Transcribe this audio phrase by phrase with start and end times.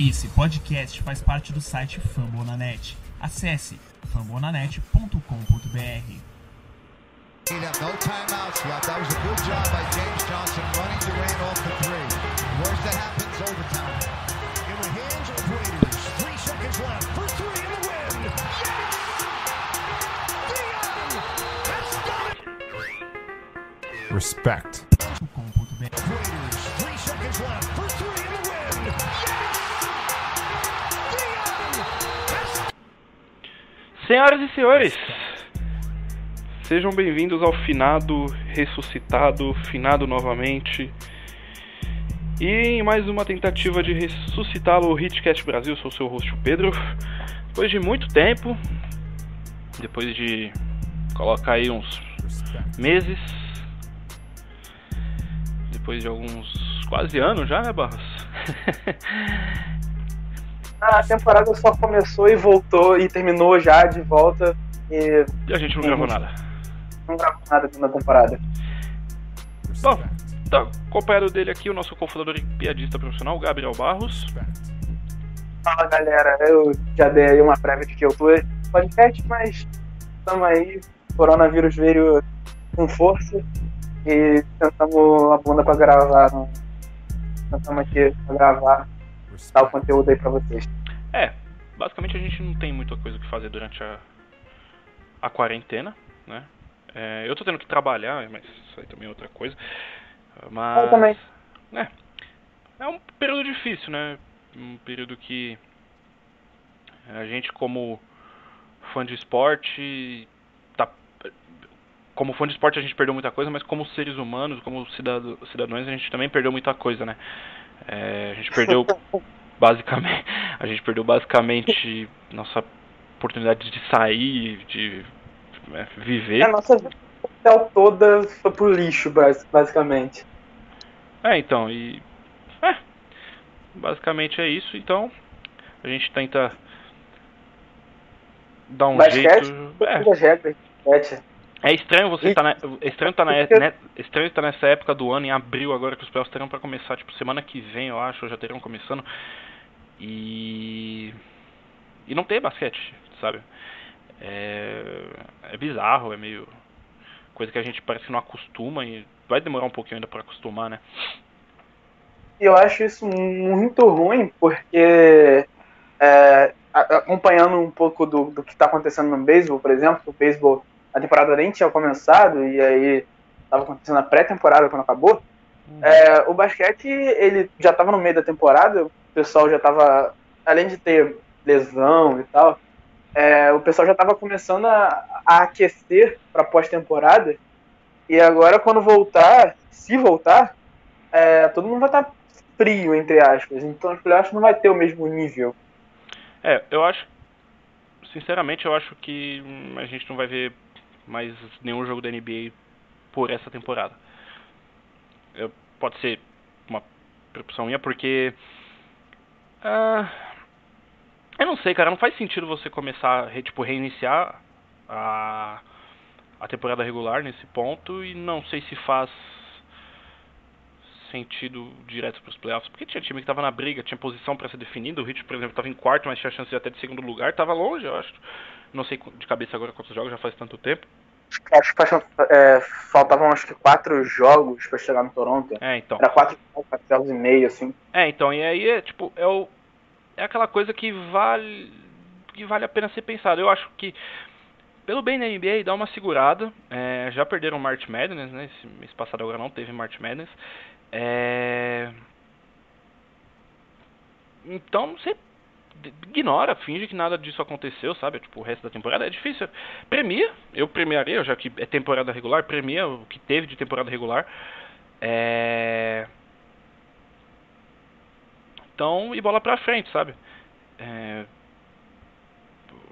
[0.00, 2.96] Esse podcast faz parte do site Fambonanet.
[3.20, 3.78] Acesse
[4.10, 5.20] fambonanet.com.br.
[7.50, 8.86] No timeouts left.
[8.86, 12.08] That was a good job by James Johnson running Durant off the three.
[12.64, 14.00] Worst that happens, overtime.
[14.70, 16.00] In the hands of Raiders.
[16.16, 18.24] Three seconds left for three in the win.
[18.24, 18.56] Yes!
[20.48, 21.12] Dion
[21.68, 24.14] has done it.
[24.14, 24.86] Respect.
[26.08, 26.64] Raiders.
[26.78, 27.69] Three seconds left
[34.10, 34.98] Senhoras e senhores,
[36.64, 40.92] sejam bem-vindos ao finado, ressuscitado, finado novamente.
[42.40, 46.72] E em mais uma tentativa de ressuscitá-lo, o Hitcast Brasil, sou seu host, Pedro.
[47.50, 48.56] Depois de muito tempo,
[49.78, 50.52] depois de
[51.14, 52.02] colocar aí uns
[52.76, 53.20] meses,
[55.70, 58.26] depois de alguns quase anos já, né, Barros?
[60.80, 64.56] A temporada só começou e voltou e terminou já de volta
[64.90, 66.30] e E a gente não gravou nada.
[67.06, 68.40] não gravou nada na temporada.
[69.82, 69.98] Bom,
[70.50, 74.26] tá acompanhado dele aqui o nosso cofundador e piadista profissional, Gabriel Barros.
[75.62, 79.66] Fala galera, eu já dei aí uma prévia de que eu tô no podcast, mas
[80.18, 80.80] estamos aí.
[81.12, 82.22] O coronavírus veio
[82.74, 83.44] com força
[84.06, 86.30] e tentamos a bunda pra gravar.
[87.50, 88.88] Tentamos aqui pra gravar,
[89.52, 90.68] dar o conteúdo aí pra vocês.
[91.12, 91.32] É,
[91.76, 93.98] basicamente a gente não tem muita coisa que fazer durante a,
[95.22, 95.96] a quarentena,
[96.26, 96.44] né?
[96.94, 99.56] É, eu tô tendo que trabalhar, mas isso aí também é outra coisa.
[100.50, 100.84] Mas.
[100.84, 101.16] Eu também.
[101.72, 101.88] É,
[102.80, 104.18] é um período difícil, né?
[104.56, 105.56] Um período que
[107.08, 108.00] a gente, como
[108.92, 110.28] fã de esporte,
[110.76, 110.88] tá.
[112.14, 115.38] Como fã de esporte a gente perdeu muita coisa, mas como seres humanos, como cidad-
[115.50, 117.16] cidadãos, a gente também perdeu muita coisa, né?
[117.88, 118.86] É, a gente perdeu
[119.58, 120.24] basicamente
[120.58, 122.62] a gente perdeu basicamente nossa
[123.18, 125.04] oportunidade de sair de
[125.72, 126.42] é, viver.
[126.42, 126.90] A nossa vida
[127.22, 130.24] social toda foi pro lixo, bas- basicamente.
[131.24, 132.02] é então e
[132.62, 132.76] é
[133.74, 134.76] basicamente é isso.
[134.76, 135.10] Então
[135.82, 136.52] a gente tenta
[138.68, 140.02] dar um Basquete, jeito é,
[141.62, 145.12] é estranho você tá na, é estranho tá na, né, estranho tá nessa época do
[145.12, 147.98] ano em abril agora que os playoffs terão para começar tipo semana que vem eu
[148.00, 149.04] acho já terão começando
[149.98, 151.12] e
[152.08, 153.40] e não ter basquete sabe
[154.20, 154.82] é,
[155.52, 156.46] é bizarro, é meio
[157.34, 160.20] coisa que a gente parece que não acostuma e vai demorar um pouquinho ainda pra
[160.20, 160.78] acostumar, né?
[162.38, 165.46] E eu acho isso muito ruim, porque
[165.98, 170.64] é, acompanhando um pouco do, do que está acontecendo no beisebol, por exemplo, o beisebol,
[170.92, 173.06] a temporada nem tinha começado, e aí
[173.44, 175.22] estava acontecendo a pré-temporada quando acabou.
[175.82, 180.14] É, o basquete, ele já estava no meio da temporada, o pessoal já estava,
[180.44, 182.58] além de ter lesão e tal,
[183.14, 187.36] é, o pessoal já estava começando a, a aquecer para pós-temporada,
[188.08, 190.56] e agora quando voltar, se voltar,
[191.12, 192.10] é, todo mundo vai estar
[192.56, 193.62] frio, entre aspas.
[193.64, 195.54] Então os playoffs não vai ter o mesmo nível.
[196.42, 197.06] É, eu acho.
[198.12, 200.52] Sinceramente, eu acho que hum, a gente não vai ver
[201.10, 202.52] mais nenhum jogo da NBA
[203.12, 203.94] por essa temporada.
[205.34, 206.20] Eu- pode ser
[206.68, 206.82] uma
[207.38, 208.32] opção minha, porque.
[209.62, 210.08] ah,
[211.38, 214.40] eu não sei, cara, não faz sentido você começar, tipo, reiniciar
[214.88, 215.60] a,
[216.38, 219.10] a temporada regular nesse ponto e não sei se faz
[221.10, 224.48] sentido direto para os playoffs, porque tinha time que estava na briga, tinha posição para
[224.48, 227.02] ser definida, o Heat, por exemplo, estava em quarto, mas tinha chance até de segundo
[227.02, 228.12] lugar, estava longe, eu acho.
[228.72, 230.86] Não sei de cabeça agora quantos jogos, já faz tanto tempo.
[231.52, 231.82] Acho que
[232.30, 232.60] é,
[232.90, 235.56] faltavam acho que quatro jogos para chegar no Toronto.
[235.60, 235.98] É, então.
[236.00, 237.74] Era quatro, quatro jogos e meio, assim.
[237.92, 239.48] É, então, e aí é tipo, é o
[240.16, 241.72] é aquela coisa que vale
[242.34, 243.40] que vale a pena ser pensado.
[243.40, 243.94] Eu acho que
[244.86, 246.52] pelo bem da NBA dá uma segurada.
[246.68, 248.46] É, já perderam o March Madness, né?
[248.46, 250.28] Esse mês passado agora não teve March Madness.
[250.92, 251.92] É...
[254.44, 255.20] Então, você d-
[256.08, 258.20] ignora, finge que nada disso aconteceu, sabe?
[258.20, 259.48] Tipo, o resto da temporada é difícil.
[259.88, 264.26] Premia, eu premiaria, já que é temporada regular, premia o que teve de temporada regular.
[265.00, 266.06] É...
[268.74, 270.14] Então, e bola pra frente, sabe?
[270.78, 271.24] É,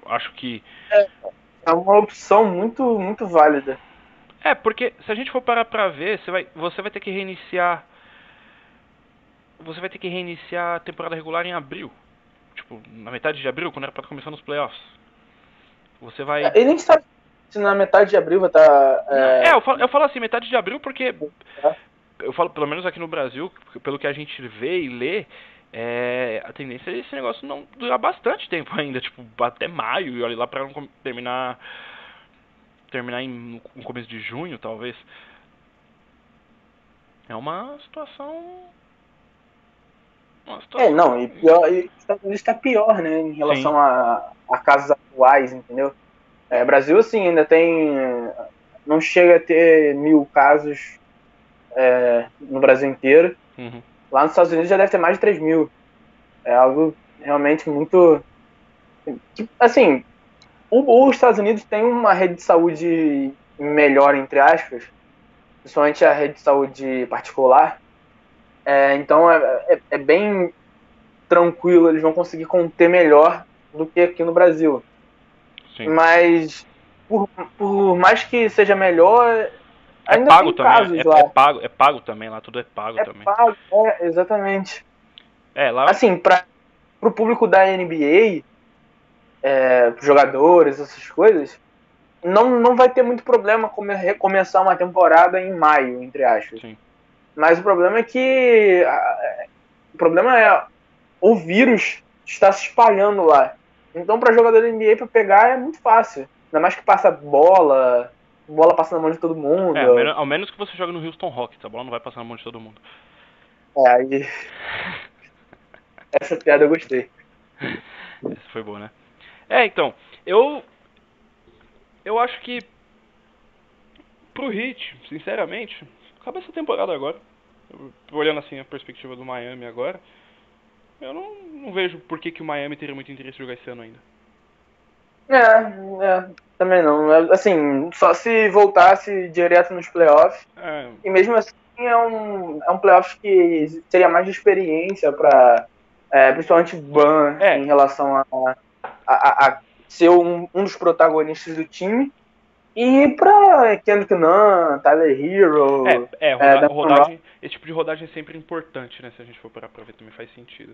[0.09, 0.63] Acho que.
[1.65, 3.79] É uma opção muito, muito válida.
[4.43, 7.11] É, porque se a gente for parar pra ver, você vai, você vai ter que
[7.11, 7.85] reiniciar.
[9.59, 11.91] Você vai ter que reiniciar a temporada regular em abril.
[12.59, 14.79] Tipo, na metade de abril, quando era pra começar nos playoffs.
[16.01, 16.45] Você vai.
[16.45, 17.03] Ele nem sabe
[17.49, 19.05] se na metade de abril vai estar.
[19.09, 21.15] É, eu, falo, eu falo assim, metade de abril porque.
[22.19, 23.49] Eu falo, pelo menos aqui no Brasil,
[23.81, 25.25] pelo que a gente vê e lê,
[25.71, 30.21] é, a tendência é esse negócio não durar bastante tempo ainda, tipo, até maio, e
[30.21, 31.57] olha lá pra não terminar
[32.91, 34.95] terminar em, no começo de junho, talvez.
[37.29, 38.69] É uma situação
[40.75, 44.57] É, não, e pior, e os Estados Unidos está pior, né, em relação a, a
[44.57, 45.93] casos atuais, entendeu?
[46.49, 47.95] É, Brasil, assim, ainda tem.
[48.85, 50.97] Não chega a ter mil casos
[51.75, 53.35] é, no Brasil inteiro.
[53.57, 53.81] Uhum.
[54.11, 55.69] Lá nos Estados Unidos já deve ter mais de 3 mil.
[56.43, 58.23] É algo realmente muito.
[59.59, 60.03] Assim,
[60.71, 64.83] os Estados Unidos tem uma rede de saúde melhor, entre aspas,
[65.61, 67.79] principalmente a rede de saúde particular.
[68.69, 69.37] É, então é,
[69.67, 70.53] é- é bem
[71.27, 73.43] tranquilo, eles vão conseguir conter melhor
[73.73, 74.83] do que aqui no Brasil.
[75.75, 75.87] Sim.
[75.87, 76.67] Mas
[77.07, 77.27] por,
[77.57, 79.49] por mais que seja melhor, É
[80.05, 81.19] ainda pago tem também, é, lá.
[81.19, 83.23] é pago, é pago também lá, tudo é pago É também.
[83.23, 84.85] pago, é, exatamente.
[85.55, 86.45] É, lá Assim, para
[87.01, 88.43] o público da NBA,
[89.41, 91.59] é, jogadores, essas coisas,
[92.23, 96.61] não, não vai ter muito problema come, recomeçar uma temporada em maio, entre aspas.
[96.61, 96.77] Sim.
[97.39, 98.83] Mas o problema é que.
[99.93, 100.65] o problema é
[101.21, 103.55] o vírus está se espalhando lá.
[103.95, 106.27] Então, para jogador da NBA, para pegar é muito fácil.
[106.47, 108.11] Ainda mais que passa bola,
[108.45, 109.77] bola passa na mão de todo mundo.
[109.77, 112.01] É, ao menos, ao menos que você jogue no Houston Rockets, a bola não vai
[112.01, 112.81] passar na mão de todo mundo.
[113.77, 114.27] É, aí.
[116.19, 117.09] Essa piada eu gostei.
[117.61, 118.91] Essa foi boa, né?
[119.47, 119.93] É, então,
[120.25, 120.61] eu.
[122.03, 122.59] Eu acho que.
[124.33, 125.87] Pro Heat, sinceramente,
[126.19, 127.28] acaba essa temporada agora.
[128.11, 129.99] Olhando assim a perspectiva do Miami agora.
[130.99, 133.69] Eu não, não vejo por que, que o Miami teria muito interesse em jogar esse
[133.69, 133.99] ano ainda.
[135.29, 137.11] É, é, também não.
[137.13, 140.41] É, Assim, só se voltasse direto nos playoffs.
[140.57, 145.65] É, E mesmo assim é um, é um playoff que seria mais de experiência para
[146.33, 147.57] principalmente Ban É.
[147.57, 148.25] em relação a,
[148.83, 152.11] a, a- a ser um, um dos protagonistas do time.
[152.81, 155.85] E pra Kendrick Nunn, Tyler Hero.
[155.85, 159.11] é, é, É, roda- da- rodagem, esse tipo de rodagem é sempre importante, né?
[159.17, 160.73] Se a gente for parar pra ver, também faz sentido.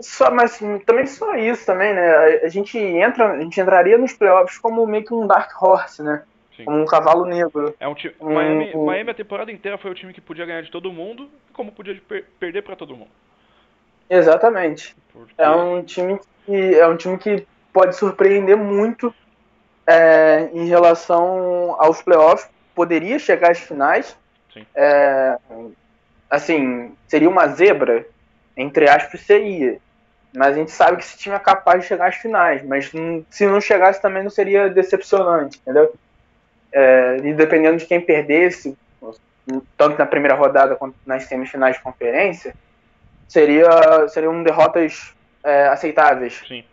[0.00, 2.14] Só, mas também só isso também, né?
[2.44, 6.22] A, gente entra, a gente entraria nos playoffs como meio que um Dark Horse, né?
[6.56, 6.64] Sim.
[6.66, 7.74] Como um cavalo negro.
[7.80, 8.84] É um time, Hum, Miami, hum.
[8.84, 11.98] Miami a temporada inteira foi o time que podia ganhar de todo mundo, como podia
[12.06, 13.10] per- perder pra todo mundo.
[14.10, 14.94] Exatamente.
[15.12, 19.14] Porque- É um time que é um time que pode surpreender muito
[19.86, 22.48] é, em relação aos playoffs.
[22.74, 24.16] Poderia chegar às finais.
[24.52, 24.66] Sim.
[24.74, 25.38] É,
[26.28, 28.04] assim, seria uma zebra,
[28.56, 29.78] entre aspas, seria.
[30.34, 32.62] Mas a gente sabe que esse time é capaz de chegar às finais.
[32.62, 32.92] Mas
[33.30, 35.94] se não chegasse também não seria decepcionante, entendeu?
[36.72, 38.76] É, e dependendo de quem perdesse,
[39.76, 42.54] tanto na primeira rodada quanto nas semifinais de conferência,
[43.28, 46.64] seria, seriam derrotas é, aceitáveis, Sim.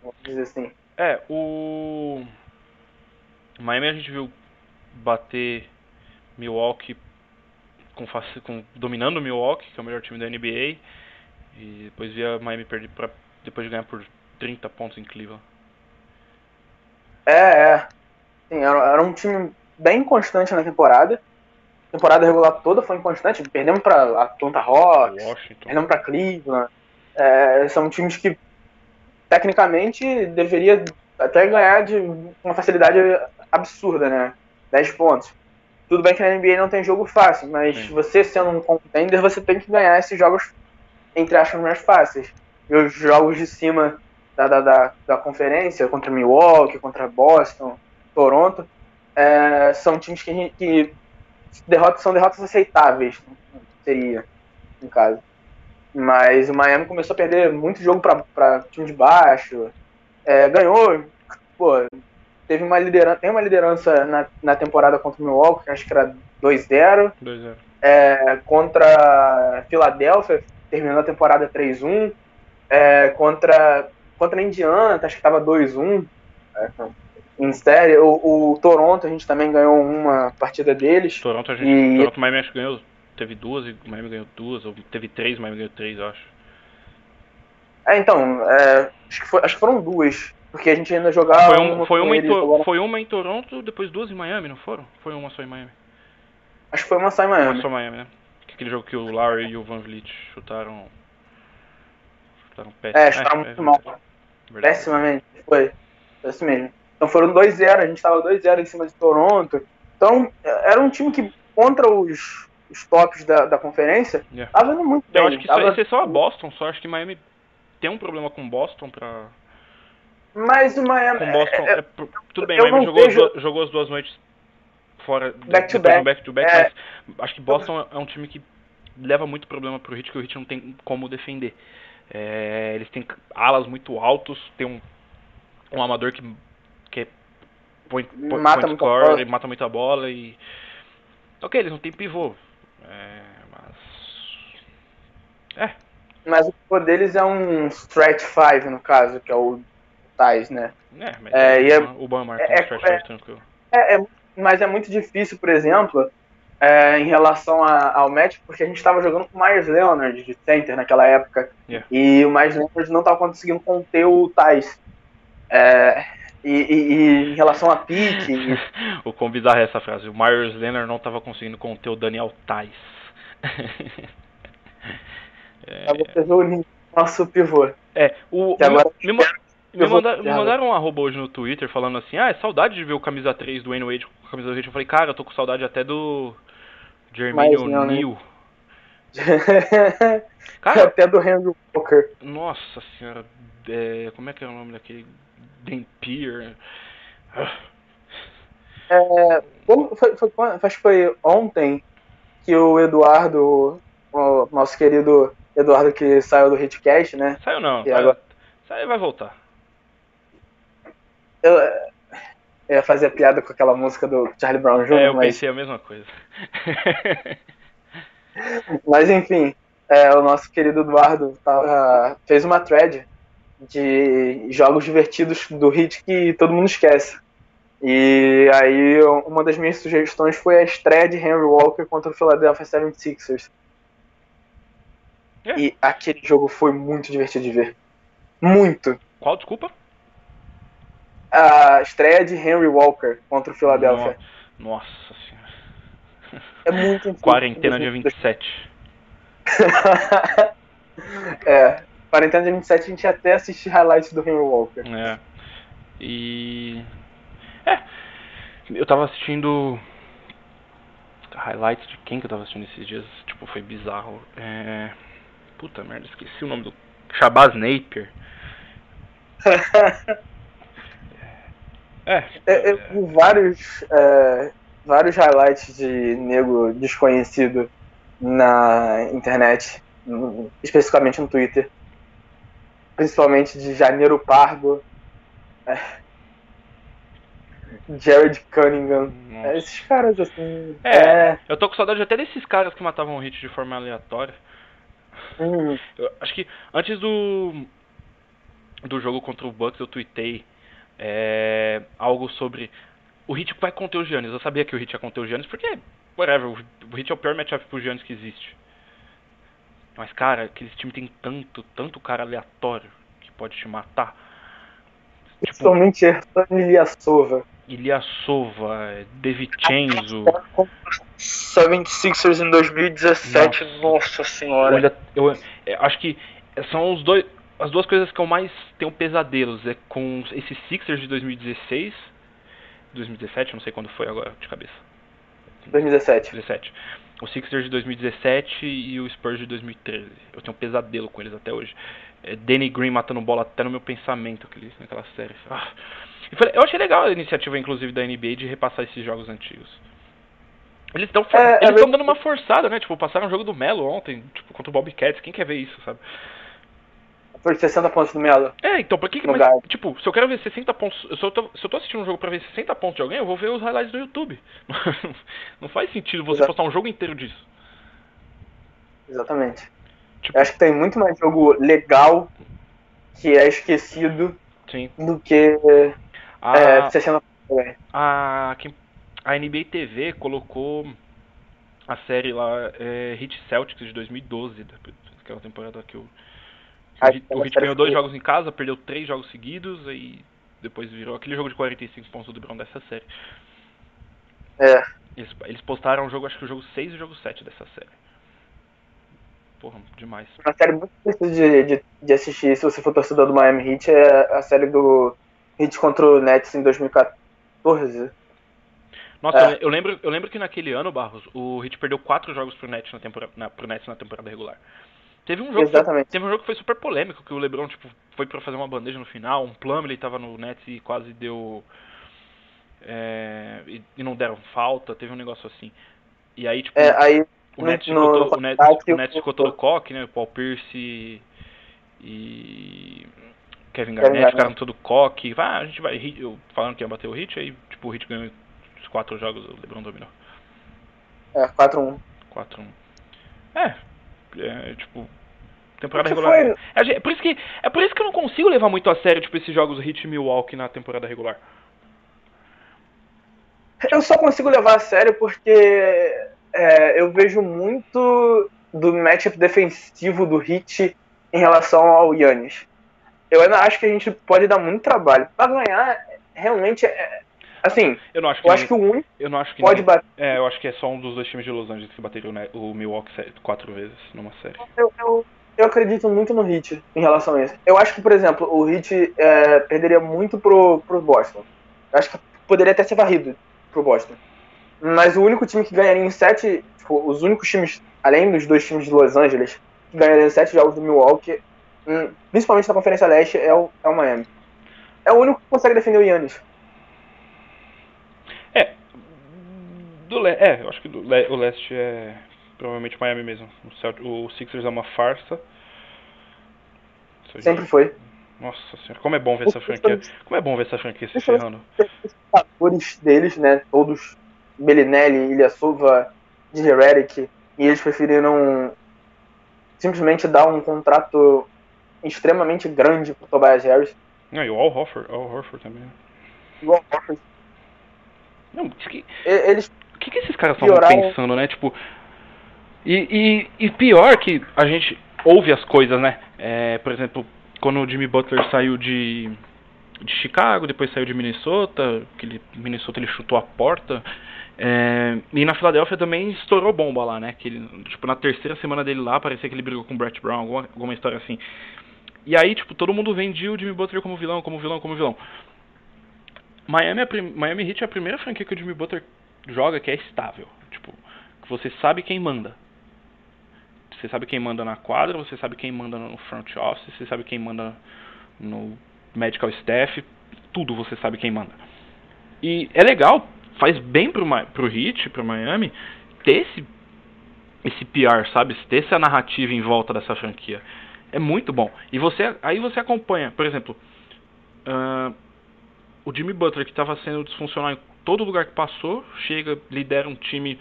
[0.00, 0.70] vamos dizer assim.
[0.96, 2.24] É, o
[3.62, 4.30] Miami a gente viu
[4.94, 5.68] bater
[6.36, 6.96] Milwaukee
[7.94, 8.06] com,
[8.42, 10.78] com dominando o Milwaukee, que é o melhor time da NBA,
[11.56, 13.08] e depois via Miami perder pra,
[13.44, 14.04] depois de ganhar por
[14.38, 15.42] 30 pontos em Cleveland.
[17.24, 17.88] É, é.
[18.48, 21.20] Sim, era, era um time bem inconstante na temporada.
[21.88, 23.42] A temporada regular toda foi inconstante.
[23.48, 25.64] Perdemos para Atlanta Hawks, Washington.
[25.64, 26.72] perdemos para Cleveland.
[27.14, 28.36] É, são times que,
[29.28, 30.84] tecnicamente, deveria
[31.18, 31.96] até ganhar de
[32.42, 32.98] uma facilidade
[33.52, 34.32] absurda, né?
[34.70, 35.32] 10 pontos.
[35.88, 37.92] Tudo bem que na NBA não tem jogo fácil, mas Sim.
[37.92, 40.50] você sendo um contender, você tem que ganhar esses jogos,
[41.14, 42.32] entre aspas, mais fáceis.
[42.70, 44.00] E os jogos de cima
[44.34, 47.78] da, da, da, da conferência, contra Milwaukee, contra Boston,
[48.14, 48.66] Toronto,
[49.14, 50.94] é, são times que, que
[51.66, 53.20] derrotas, são derrotas aceitáveis,
[53.84, 54.24] seria,
[54.80, 55.18] no caso.
[55.94, 59.70] Mas o Miami começou a perder muito jogo para time de baixo,
[60.24, 61.04] é, ganhou,
[61.58, 61.84] pô,
[62.52, 66.14] teve uma liderança, tem uma liderança na, na temporada contra o Milwaukee, acho que era
[66.42, 67.54] 2-0, 2-0.
[67.82, 68.84] é, contra
[69.58, 72.12] a Filadélfia, terminou a temporada 3-1.
[72.70, 76.04] É, contra, contra a Indiana, acho que estava 2-1
[76.56, 76.70] é,
[77.38, 77.96] em série.
[77.98, 81.20] O, o Toronto, a gente também ganhou uma partida deles.
[81.20, 81.68] Toronto a gente.
[81.68, 82.80] E- Toronto Miami acho que ganhou.
[83.16, 86.06] Teve duas e o Miami ganhou duas, ou teve três, o Miami ganhou três, eu
[86.06, 86.22] acho.
[87.86, 91.54] É, então, é, acho, que foi- acho que foram duas, porque a gente ainda jogava.
[91.56, 94.56] Foi, um, foi, com uma em foi uma em Toronto, depois duas em Miami, não
[94.56, 94.86] foram?
[95.02, 95.70] Foi uma só em Miami.
[96.70, 97.60] Acho que foi uma só em Uma Miami.
[97.62, 98.06] só Miami, né?
[98.46, 100.86] Que Aquele jogo que o Larry e o Van Vliet chutaram.
[102.50, 103.02] Chutaram péssimo.
[103.02, 103.80] É, chutaram muito mal.
[104.50, 104.76] verdade.
[104.76, 105.72] Pessimamente, foi.
[106.20, 106.72] Foi assim mesmo.
[106.96, 109.60] Então foram 2-0, a gente tava 2-0 em cima de Toronto.
[109.96, 114.50] Então, era um time que contra os, os tops da, da conferência, Yeah.
[114.52, 115.20] tava indo muito bem.
[115.22, 117.18] Eu acho que isso tava- vai ser só a Boston, só acho que Miami
[117.80, 119.26] tem um problema com Boston pra.
[120.34, 121.18] Mas o Miami.
[121.18, 121.62] Com Boston.
[121.66, 121.84] é- é- é
[122.34, 124.18] tudo bem, eu Miami jogou, as vejo- duas, jogou as duas noites
[125.04, 125.98] fora Back to back.
[125.98, 126.72] do back to back, É.
[127.06, 128.40] mas acho que Boston é um time que
[128.98, 131.54] leva muito problema pro Heat, que o Heat não tem como defender.
[132.10, 134.80] É, eles têm alas muito altos, tem um,
[135.72, 136.22] um amador que,
[136.90, 137.06] que é
[137.88, 139.22] point, point, Mata point muita scorer, bola.
[139.22, 140.36] e mata muita bola e.
[141.42, 142.34] Ok, eles não têm pivô.
[142.88, 143.76] É, mas.
[145.56, 145.74] É,
[146.24, 149.60] Mas o pivô deles é um stretch 5, no caso, que é o
[150.16, 150.72] Tais, né?
[151.00, 153.42] é, mas É, é- o Ban marca é- stretch é- five tranquilo.
[153.72, 156.10] É, é- mas é muito difícil, por exemplo,
[156.60, 160.22] é, em relação a- ao match, porque a gente estava jogando com o Myers Leonard
[160.22, 161.50] de center naquela época.
[161.68, 161.86] Yeah.
[161.90, 164.78] E o Myers Leonard não estava conseguindo conter o Tais.
[165.50, 166.04] É,
[166.44, 168.58] e, e- e em relação a pique, e-
[169.04, 170.08] o quão bizarra é essa frase.
[170.08, 172.70] O Myers Leonard não estava conseguindo conter o Daniel Tais.
[175.64, 176.64] pra você ver o
[176.96, 177.70] nosso pivô.
[177.94, 179.18] É, o, Que agora me,
[179.74, 182.84] me, manda- me mandaram um arroba hoje no Twitter falando assim, ah, é saudade de
[182.84, 184.66] ver o camisa 3 do Wayne Wade com a camisa do Heat.
[184.66, 186.34] Eu falei, cara, eu tô com saudade até do
[187.14, 187.78] Jermaine né?
[187.78, 188.18] O'Neal.
[190.60, 192.08] Cara, Até do Henry Walker.
[192.22, 193.24] nossa senhora,
[193.68, 195.06] é, como é que é o nome daquele
[195.64, 196.54] Dampier?
[199.66, 200.12] Como- Foi,
[200.62, 201.82] acho que foi ontem
[202.44, 203.80] que o Eduardo,
[204.12, 207.38] o nosso querido Eduardo que saiu do Hitcast, né?
[207.44, 208.18] Saiu não, E vai, agora?
[208.66, 209.36] saiu vai voltar.
[211.42, 211.52] Eu,
[212.68, 215.48] eu ia fazer piada com aquela música do Charlie Brown Jr., É, eu mas, pensei
[215.48, 216.04] a mesma coisa.
[218.86, 219.54] mas enfim,
[219.88, 223.06] é, o nosso querido Eduardo tava- fez uma thread
[223.68, 227.16] de jogos divertidos do Hit que todo mundo esquece.
[227.82, 232.64] E aí uma das minhas sugestões foi a estreia de Henry Walker contra o Philadelphia
[232.64, 233.50] 76ers.
[235.44, 235.58] É.
[235.58, 237.76] E aquele jogo foi muito divertido de ver.
[238.40, 238.98] Muito.
[239.18, 239.70] Qual, desculpa?
[241.32, 244.16] A estreia de Henry Walker contra o Philadelphia.
[244.58, 244.86] No- Nossa
[245.28, 246.42] senhora.
[246.66, 247.20] É muito incrível.
[247.22, 248.70] Quarentena dia 27.
[251.46, 254.82] é, quarentena dia 27 a gente até assistir highlights do Henry Walker.
[254.86, 255.18] É.
[256.00, 256.84] E.
[257.64, 257.78] É.
[258.70, 259.78] Eu tava assistindo.
[261.34, 263.04] Highlights de quem que eu tava assistindo esses dias?
[263.26, 264.22] Tipo, foi bizarro.
[264.36, 264.90] É.
[265.58, 266.74] Puta merda, esqueci o nome do.
[267.14, 268.10] Shabazz Napier.
[272.06, 272.24] É.
[272.46, 274.52] É, Eu vi vários, é,
[274.84, 277.70] vários highlights de nego desconhecido
[278.20, 279.82] na internet,
[280.62, 281.68] especificamente no Twitter.
[282.96, 284.82] Principalmente de Janeiro Pardo,
[285.66, 285.78] é,
[287.98, 289.12] Jared Cunningham.
[289.32, 290.76] É, esses caras assim.
[290.84, 290.96] É.
[290.98, 294.34] é, Eu tô com saudade até desses caras que matavam o hit de forma aleatória.
[295.40, 295.78] hum,
[296.20, 297.64] acho que antes do
[298.84, 300.44] do jogo contra o Bucks eu tuitei
[301.04, 302.70] é, algo sobre
[303.26, 304.30] o Hit vai conter o Giannis.
[304.32, 305.76] Eu sabia que o Hit ia conter o Giannis porque,
[306.16, 308.56] whatever, o, Hit é o pior matchup pro Giannis que existe.
[309.96, 312.88] Mas, cara, aqueles time tem tanto, tanto cara aleatório
[313.20, 314.16] que pode te matar.
[315.24, 317.44] Tipo, principalmente Ersan Ilyasova.
[317.66, 320.24] Iliasova, DeVincenzo.
[321.18, 324.72] 76ers em 2017, nossa, senhora.
[324.72, 326.16] Eu, ainda- eu- é, acho que
[326.70, 327.24] são os dois,
[327.62, 329.66] as duas coisas que eu mais tenho pesadelos.
[329.66, 331.94] É com esses Sixers de 2016,
[332.94, 334.72] 2017, não sei quando foi agora de cabeça.
[335.66, 336.32] 2017.
[336.34, 336.72] 17.
[337.22, 340.06] O Sixers de 2017 e o Spurs de 2013.
[340.32, 341.74] Eu tenho um pesadelo com eles até hoje.
[342.24, 345.34] É, Danny Green matando bola até no meu pensamento aquele, naquela série.
[345.48, 345.68] Ah.
[346.54, 349.68] Eu achei legal a iniciativa, inclusive, da NBA de repassar esses jogos antigos.
[350.94, 352.78] Eles estão É, é eles bem- dando uma forçada, né?
[352.80, 355.20] Tipo, passaram o jogo do Melo ontem, tipo, contra o Bobcats.
[355.20, 355.98] Quem quer ver isso, sabe?
[357.42, 358.52] Foi 60 pontos do Melo.
[358.62, 359.26] É, então, por que que.
[359.26, 360.98] Mas, tipo, se eu quero ver 60 pontos.
[361.00, 363.18] Se eu, tô, se eu tô assistindo um jogo pra ver 60 pontos de alguém,
[363.18, 364.38] eu vou ver os highlights do YouTube.
[365.60, 366.48] Não faz sentido você Exato.
[366.48, 367.46] postar um jogo inteiro disso.
[369.08, 369.68] Exatamente.
[370.22, 372.30] Tipo, Eu acho que tem muito mais jogo legal
[373.20, 374.36] que é esquecido
[374.70, 374.88] sim.
[374.98, 375.58] do que
[376.40, 377.76] A, é, 60 pontos também.
[377.92, 378.74] a, quem-
[379.24, 380.86] a NBA TV colocou
[381.86, 384.76] a série lá, é, Hit Celtics de 2012, da-
[385.20, 386.02] aquela temporada que Ah,
[387.30, 390.24] o o Heat ganhou dois jogos em casa, perdeu três jogos seguidos, aí
[390.60, 393.04] depois virou aquele jogo de 45 pontos do LeBron dessa série.
[394.58, 394.82] É.
[395.16, 397.66] Eles, eles postaram o jogo, acho que o jogo 6 e o jogo 7 dessa
[397.74, 397.90] série.
[399.60, 400.28] Porra, demais.
[400.44, 403.90] Uma série muito difícil de, de, de assistir se você for torcedor do Miami Heat
[403.90, 405.16] é a série do
[405.58, 408.10] Heat contra o Nets em 2014.
[409.20, 409.54] Nossa, É.
[409.54, 412.68] eu- eu lembro, eu lembro que naquele ano, Barros, o Heat perdeu quatro jogos pro
[412.68, 414.58] Nets na temporada, na, pro Nets na temporada regular.
[415.24, 416.10] Teve um jogo, que Exatamente.
[416.10, 418.66] teve um jogo que foi super polêmico, que o LeBron tipo foi pra fazer uma
[418.68, 421.62] bandeja no final, um Plumlee tava no Nets e quase deu
[422.82, 425.70] é, e, e não deram falta, teve um negócio assim.
[426.36, 427.20] E aí tipo É, aí
[427.56, 430.04] o no- Nets no- ficou, no o Nets, o Nets o- todo coque, né?
[430.04, 431.22] O Paul Pierce
[432.00, 433.06] e
[433.72, 435.34] Kevin Garnett ficaram todo coque.
[435.36, 438.06] Ah, a gente vai eu falando que ia bater o hit, aí tipo o hit
[438.06, 438.30] ganhou
[438.80, 440.08] os quatro jogos, o LeBron dominou.
[441.34, 441.98] é 4-1.
[442.34, 442.66] 4-1.
[443.54, 443.74] É,
[444.38, 445.08] é, tipo
[445.80, 446.56] temporada Porque regular.
[446.74, 448.88] foi- É, é por isso que é por isso que eu não consigo levar muito
[448.88, 451.38] a sério tipo esses jogos Hit e Milwaukee na temporada regular.
[453.90, 455.50] Eu só consigo levar a sério porque
[456.54, 460.96] é, eu vejo muito do matchup defensivo do Hit
[461.32, 462.66] em relação ao Yannis.
[463.30, 465.26] Eu ainda acho que a gente pode dar muito trabalho.
[465.36, 465.98] Pra ganhar,
[466.34, 467.22] realmente, é,
[467.62, 469.76] assim, Eu não acho que eu acho que o único eu não acho que pode
[469.76, 470.04] nem- bater.
[470.16, 472.28] É, eu acho que é só um dos dois times de Los Angeles que bateria
[472.30, 473.10] o, Ne- o Milwaukee
[473.42, 474.56] quatro vezes numa série.
[474.76, 475.24] Eu, eu,
[475.58, 477.54] eu acredito muito no Hit em relação a isso.
[477.64, 481.44] Eu acho que, por exemplo, o Hit é, perderia muito pro, pro Boston.
[481.92, 483.34] Eu acho que poderia até ser varrido
[483.70, 484.14] pro Boston.
[484.80, 486.64] Mas o único time que ganharia em sete.
[486.78, 490.52] Tipo, os únicos times, além dos dois times de Los Angeles, que ganhariam em sete
[490.52, 491.40] jogos do Milwaukee,
[491.86, 494.26] hum, principalmente na Conferência Leste, é o, é o Miami.
[495.04, 496.40] É o único que consegue defender o Yannis.
[498.54, 498.74] É.
[500.08, 502.16] Do le é, eu acho que le o leste é
[502.58, 503.48] provavelmente Miami mesmo.
[503.64, 505.40] O, Celt o Sixers é uma farsa.
[507.40, 507.94] Sempre foi.
[508.40, 510.00] Nossa senhora, como é bom ver essa franquia.
[510.24, 511.60] Como é bom ver essa franquia se ferrando.
[511.78, 513.62] os jogadores deles, né?
[513.70, 514.16] Todos,
[514.58, 516.12] Bellinelli, Ilha Silva,
[516.52, 518.72] DJ Redick, e eles preferiram
[519.78, 521.48] simplesmente dar um contrato
[522.02, 523.94] extremamente grande pro Tobias Harris.
[524.30, 525.82] Não, e o Al Horford, Al Horford também.
[526.60, 527.20] Igual o Horford.
[528.54, 531.46] Não, que, Eles o que, que esses caras estavam pensando, né?
[531.46, 531.72] Tipo.
[532.84, 536.18] E, e, e pior que a gente ouve as coisas, né?
[536.38, 537.24] É, por exemplo,
[537.60, 539.30] quando o Jimmy Butler saiu de,
[540.00, 544.02] de Chicago, depois saiu de Minnesota, que ele, Minnesota ele chutou a porta.
[544.58, 547.34] É, e na Filadélfia também estourou bomba lá, né?
[547.38, 550.20] Que ele, tipo, na terceira semana dele lá, parecia que ele brigou com o Brett
[550.20, 551.38] Brown, alguma, alguma história assim.
[552.26, 555.16] E aí, tipo, todo mundo vendia o Jimmy Butler como vilão, como vilão, como vilão.
[556.66, 559.02] Miami, é Miami Heat é a primeira franquia que o Jimmy Butler
[559.48, 560.46] joga que é estável.
[560.70, 560.92] Tipo,
[561.42, 562.54] que você sabe quem manda.
[564.00, 567.22] Você sabe quem manda na quadra, você sabe quem manda no front office, você sabe
[567.24, 567.74] quem manda
[568.40, 568.76] no
[569.14, 570.04] medical staff,
[570.52, 571.52] tudo você sabe quem manda.
[572.42, 575.72] E é legal, faz bem pro, pro Heat, pro Miami,
[576.24, 576.66] ter esse,
[577.64, 578.54] esse PR, sabe?
[578.68, 580.60] Ter essa narrativa em volta dessa franquia.
[581.12, 581.70] É muito bom.
[581.92, 583.76] E você aí você acompanha, por exemplo,
[584.66, 585.12] ah,
[586.04, 590.14] o Jimmy Butler, que estava sendo disfuncional em todo lugar que passou, chega, lidera um
[590.14, 590.58] time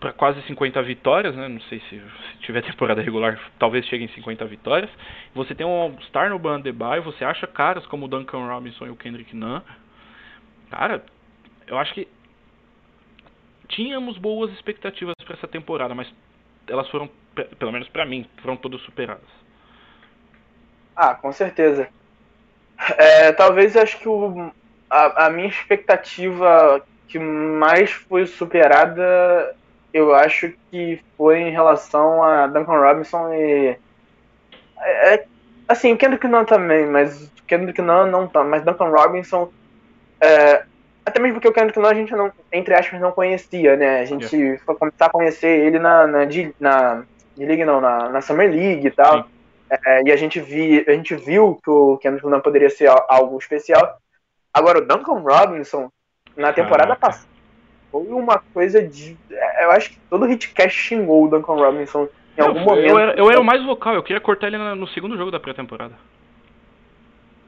[0.00, 1.48] para quase 50 vitórias, né?
[1.48, 4.90] Não sei se, se tiver temporada regular, talvez chegue em 50 vitórias.
[5.34, 8.90] Você tem um star no Ban Adebayo, você acha caras como o Duncan Robinson e
[8.90, 9.60] o Kendrick Nunn.
[10.70, 11.04] Cara,
[11.66, 12.08] eu acho que
[13.68, 16.12] tínhamos boas expectativas para essa temporada, mas
[16.68, 19.28] elas foram, pe- pelo menos para mim, foram todas superadas.
[20.96, 21.88] Ah, com certeza.
[22.98, 24.50] É, talvez acho que o,
[24.90, 29.54] a, a minha expectativa que mais foi superada,
[29.92, 33.76] eu acho que foi em relação a Duncan Robinson e.
[34.80, 35.24] É, é,
[35.68, 39.50] assim, o Kendrick Nunn também, mas o Kendrick Nunn não tá, mas Duncan Robinson.
[40.20, 40.64] é,
[41.06, 44.00] até mesmo porque o Kendrick Nunn a gente não, entre aspas, não conhecia, né?
[44.00, 47.04] A gente foi começar a conhecer ele na, na, G- na
[47.36, 49.22] G-League, não, na, na Summer League e tal.
[49.22, 49.24] Sim.
[49.70, 53.06] É, e a gente, vi, a gente viu que o Kendrick Nunn poderia ser al-
[53.08, 53.98] algo especial.
[54.52, 55.90] Agora, o Duncan Robinson,
[56.36, 57.06] na temporada Caraca.
[57.06, 57.28] passada,
[57.90, 59.16] foi uma coisa de.
[59.30, 62.04] é, Eu acho que todo hitcast xingou o Duncan Robinson
[62.36, 62.98] em Eu- algum eu, momento.
[62.98, 65.94] era, eu era o mais vocal, eu queria cortar ele no segundo jogo da pré-temporada.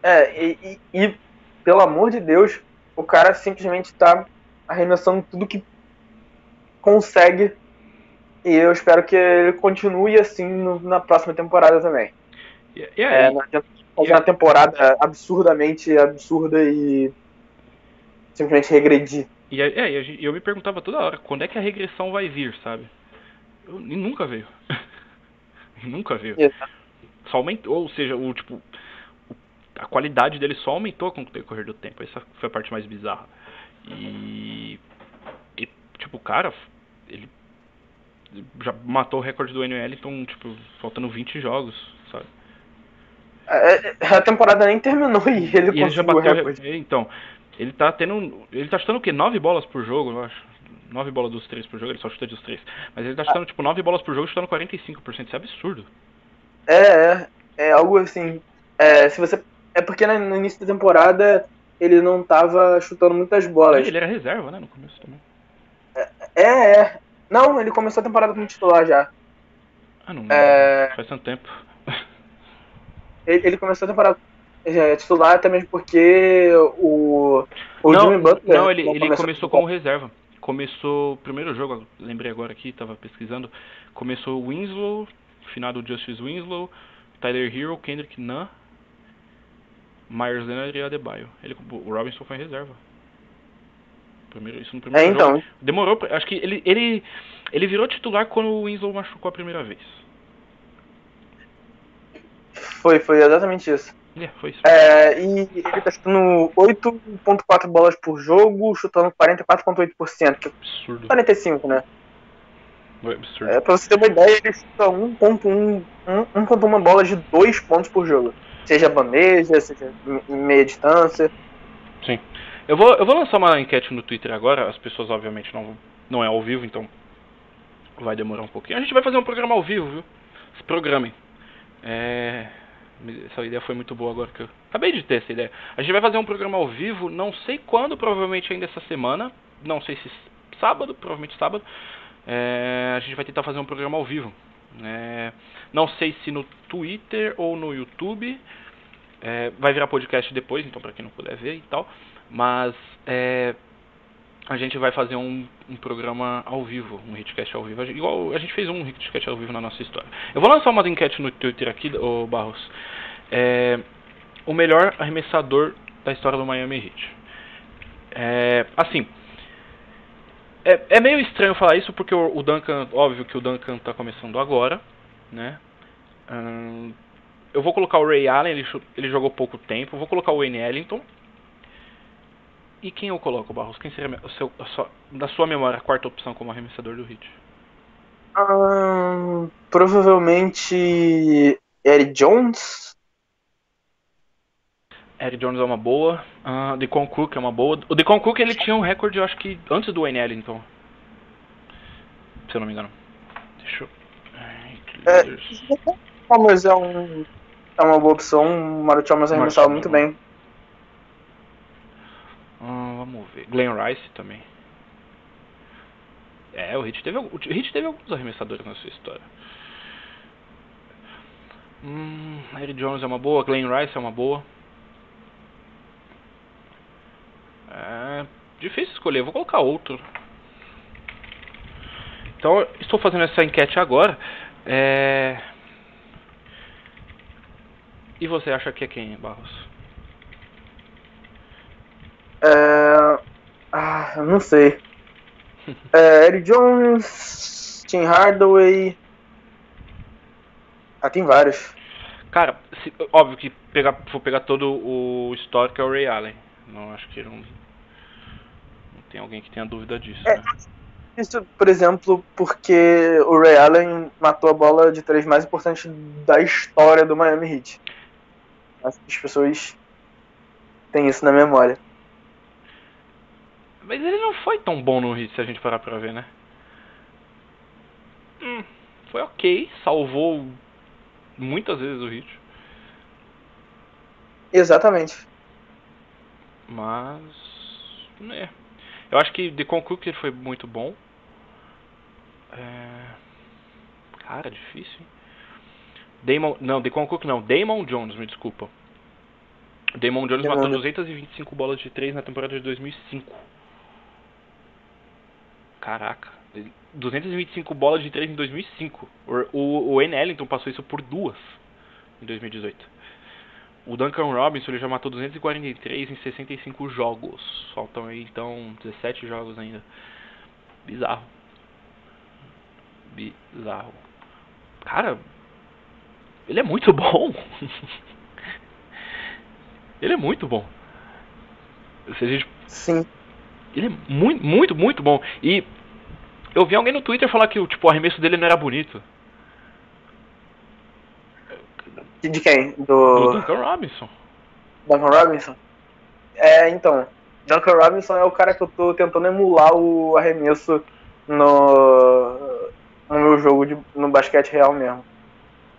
[0.02, 1.14] É, e, e- e,
[1.64, 2.61] pelo amor de Deus,
[2.96, 4.24] o cara simplesmente tá
[4.68, 5.62] arremessando tudo que
[6.81, 7.52] consegue.
[8.47, 12.13] E eu espero que ele continue assim no- na próxima temporada também.
[12.77, 13.65] E É, adianta
[13.97, 17.13] fazer uma temporada absurdamente absurda e
[18.35, 19.27] simplesmente regredir.
[19.51, 22.55] e, aí- é, eu me perguntava toda hora, quando é que a regressão vai vir,
[22.63, 22.89] sabe?
[23.67, 24.47] Eu- e nunca veio.
[25.83, 26.37] Nunca veio.
[26.39, 26.73] Exato.
[27.27, 28.63] Só aumentou, ou seja, o tipo
[29.79, 32.03] a qualidade dele só aumentou com o decorrer do tempo.
[32.03, 33.29] Essa foi a parte mais bizarra.
[33.87, 34.81] E,
[35.59, 36.53] e tipo, o cara,
[37.09, 37.29] ele
[38.62, 41.75] já matou o recorde do NL, então, tipo, faltando 20 jogos,
[42.11, 42.25] sabe?
[43.49, 46.77] É, é, A temporada nem terminou e ele E ele já bateu o recorde.
[46.77, 47.09] Então,
[47.59, 48.43] Ele tá tendo.
[48.53, 49.12] Ele tá chutando o quê?
[49.12, 50.45] 9 bolas por jogo, eu acho.
[50.91, 52.61] 9 bolas dos 3 por jogo, ele só chuta dos 3.
[52.95, 55.27] Mas ele tá chutando tipo 9 bolas por jogo chutando 45%.
[55.27, 55.85] Isso é absurdo.
[56.67, 58.41] É, é, é algo assim.
[58.79, 59.43] É, se você.
[59.75, 61.47] É porque né, no início da temporada
[61.81, 63.87] ele não tava chutando muitas bolas.
[63.87, 64.59] Ele era reserva, né?
[64.61, 65.21] No começo também.
[66.35, 66.99] É, é.
[67.29, 69.11] Não, ele começou a temporada como titular já.
[70.07, 70.27] Ah, não.
[70.31, 70.93] É.
[70.95, 71.49] Faz tanto tempo.
[73.27, 74.17] Ele, ele começou a temporada
[74.65, 77.45] é, titular até mesmo porque o.
[77.83, 78.57] O não, Jimmy Butler.
[78.57, 80.11] não, ele, ele começou como reserva.
[80.41, 81.15] Começou.
[81.15, 83.51] o Primeiro jogo, lembrei agora aqui, tava pesquisando.
[83.95, 85.09] Começou o Winslow,
[85.53, 86.71] finado Justice Winslow,
[87.21, 88.47] Tyler Hero, Kendrick Nunn,
[90.09, 91.29] Myers Leonard e Adebayo.
[91.43, 92.75] Ele, o Robinson foi em reserva.
[94.37, 95.31] Primeiro, isso no É, primeiro então.
[95.31, 95.42] jogo.
[95.62, 97.03] Demorou, pra- acho que ele, ele,
[97.53, 99.81] ele virou titular quando o Winslow machucou a primeira vez.
[102.83, 103.94] Foi, foi exatamente isso.
[104.14, 104.61] É, foi isso.
[104.66, 111.07] É, e ele tá chutando 8,4 bolas por jogo, chutando 44,8%, que é Absurdo.
[111.07, 111.83] 45, né?
[113.03, 113.51] Foi absurdo.
[113.51, 115.83] É, pra você ter uma ideia, ele chuta 1,1
[116.35, 118.35] 1,1 bola de 2 pontos por jogo.
[118.66, 119.92] Seja bandeja, seja
[120.29, 121.31] em meia distância.
[122.05, 122.18] Sim.
[122.68, 124.68] Eu vou, eu vou lançar uma enquete no Twitter agora.
[124.68, 125.76] As pessoas, obviamente, não,
[126.11, 126.88] não é ao vivo, então
[128.00, 128.79] vai demorar um pouquinho.
[128.79, 130.05] A gente vai fazer um programa ao vivo, viu?
[130.57, 131.14] Se programem.
[131.85, 132.48] É,
[133.26, 135.50] essa ideia foi muito boa agora que eu acabei de ter essa ideia.
[135.76, 139.31] A gente vai fazer um programa ao vivo, não sei quando, provavelmente ainda essa semana.
[139.62, 140.11] Não sei se
[140.59, 141.64] sábado, provavelmente sábado.
[142.26, 144.33] É, a gente vai tentar fazer um programa ao vivo.
[144.83, 145.33] É,
[145.72, 148.40] não sei se no Twitter ou no YouTube.
[149.29, 151.89] É, vai virar podcast depois, então para quem não puder ver e tal.
[152.31, 153.57] Mas é,
[154.49, 157.83] a gente vai fazer um, um programa ao vivo, um hitcast ao vivo.
[157.83, 160.09] A gente- Igual a gente fez um hitcast ao vivo na nossa história.
[160.33, 162.71] Eu vou lançar uma enquete no Twitter aqui, ô Barros.
[163.33, 163.81] É,
[164.47, 167.17] o melhor arremessador da história do Miami Heat.
[168.12, 169.09] É, assim,
[170.65, 173.93] é, é meio estranho falar isso porque o, o Duncan, óbvio que o Duncan tá
[173.93, 174.81] começando agora,
[175.33, 175.59] né?
[176.31, 176.93] Ahn,
[177.57, 178.66] eu vou colocar o Ray Allen, ele,
[178.99, 179.97] ele jogou pouco tempo.
[179.97, 181.01] Vou colocar o Wayne Ellington.
[182.83, 183.79] E quem eu coloco, Barros?
[183.79, 187.11] Quem seria o seu, a sua, da sua memória a quarta opção como arremessador do
[187.11, 187.31] Heat?
[188.37, 192.95] Ahn, provavelmente Eric Jones.
[195.19, 196.23] Eric Jones é uma boa.
[196.45, 197.81] Uh, Decon Cook é uma boa.
[197.88, 200.61] O Decon Cook ele tinha um recorde, eu acho que antes do Wayne Ellington.
[202.51, 202.90] Se eu não me engano.
[203.61, 203.88] Deixa eu.
[205.07, 205.27] É.
[206.69, 207.25] é, um,
[207.79, 208.81] é uma boa opção.
[208.81, 210.17] O Mario Chalmers arremessava muito bem.
[212.61, 213.47] Ah, vamos ver.
[213.47, 214.43] Glenn Rice também.
[216.55, 219.21] É, o Heat teve, o Heat teve alguns arremessadores na sua história.
[221.85, 224.43] Hum, Eric Jones é uma boa, Glenn Rice é uma boa.
[227.71, 228.27] É,
[228.59, 230.01] difícil escolher, vou colocar outro.
[232.39, 234.19] Então, estou fazendo essa enquete agora.
[234.65, 235.39] É...
[238.20, 239.50] E você acha que é quem, Barros?
[242.42, 243.18] É...
[243.72, 244.79] Ah, eu não sei.
[245.92, 248.96] É, Eric Jones, Tim Hardaway.
[251.02, 251.74] Ah, tem vários.
[252.31, 256.37] Cara, se- óbvio que pegar, vou pegar todo o histórico é o Ray Allen.
[256.68, 260.20] Não acho que não, não tem alguém que tenha dúvida disso.
[260.29, 260.37] É.
[260.37, 260.42] Né?
[261.18, 265.88] Isso, por exemplo, porque o Ray Allen matou a bola de três mais importante
[266.26, 267.81] da história do Miami Heat.
[268.87, 269.77] As pessoas
[270.92, 271.79] têm isso na memória.
[273.83, 276.25] Mas ele não foi tão bom no Heat se a gente parar pra ver, né?
[278.40, 278.62] Hum,
[279.11, 280.46] foi ok, salvou
[281.37, 282.27] muitas vezes o Heat,
[284.53, 285.27] Exatamente.
[286.68, 287.22] mas
[288.20, 288.49] né.
[289.11, 289.64] Eu acho que The
[290.07, 290.94] ele foi muito bom.
[292.53, 293.07] É...
[294.18, 295.01] Cara, difícil.
[295.01, 295.07] Hein?
[296.27, 298.69] Damon, não, The Cook não, Damon Jones, me desculpa.
[299.95, 300.83] Damon Jones matou Jones.
[300.83, 303.33] 225 bolas de 3 na temporada de 2005.
[305.81, 306.29] Caraca,
[306.95, 309.09] 225 bolas de 3 em 2005.
[309.27, 310.17] O, o, o N.
[310.17, 311.37] Ellington passou isso por duas
[312.21, 312.97] em 2018.
[313.87, 317.71] O Duncan Robinson ele já matou 243 em 65 jogos.
[317.73, 319.81] Faltam aí então 17 jogos ainda.
[320.85, 321.23] Bizarro.
[323.15, 323.95] Bizarro.
[324.85, 325.17] Cara,
[326.49, 327.35] ele é muito bom.
[330.01, 330.65] ele é muito bom.
[332.19, 333.07] Se a gente Sim.
[333.75, 335.21] ele é muito, muito, muito bom.
[335.43, 335.65] E
[336.55, 339.03] eu vi alguém no Twitter falar que o tipo, o arremesso dele não era bonito.
[342.23, 342.73] De quem?
[342.79, 344.09] Do Do Duncan Robinson.
[344.87, 345.57] Duncan Robinson?
[346.35, 347.07] É, então.
[347.47, 350.83] Duncan Robinson é o cara que eu tô tentando emular o arremesso
[351.29, 352.71] no,
[353.09, 355.05] no meu jogo de, no basquete real mesmo.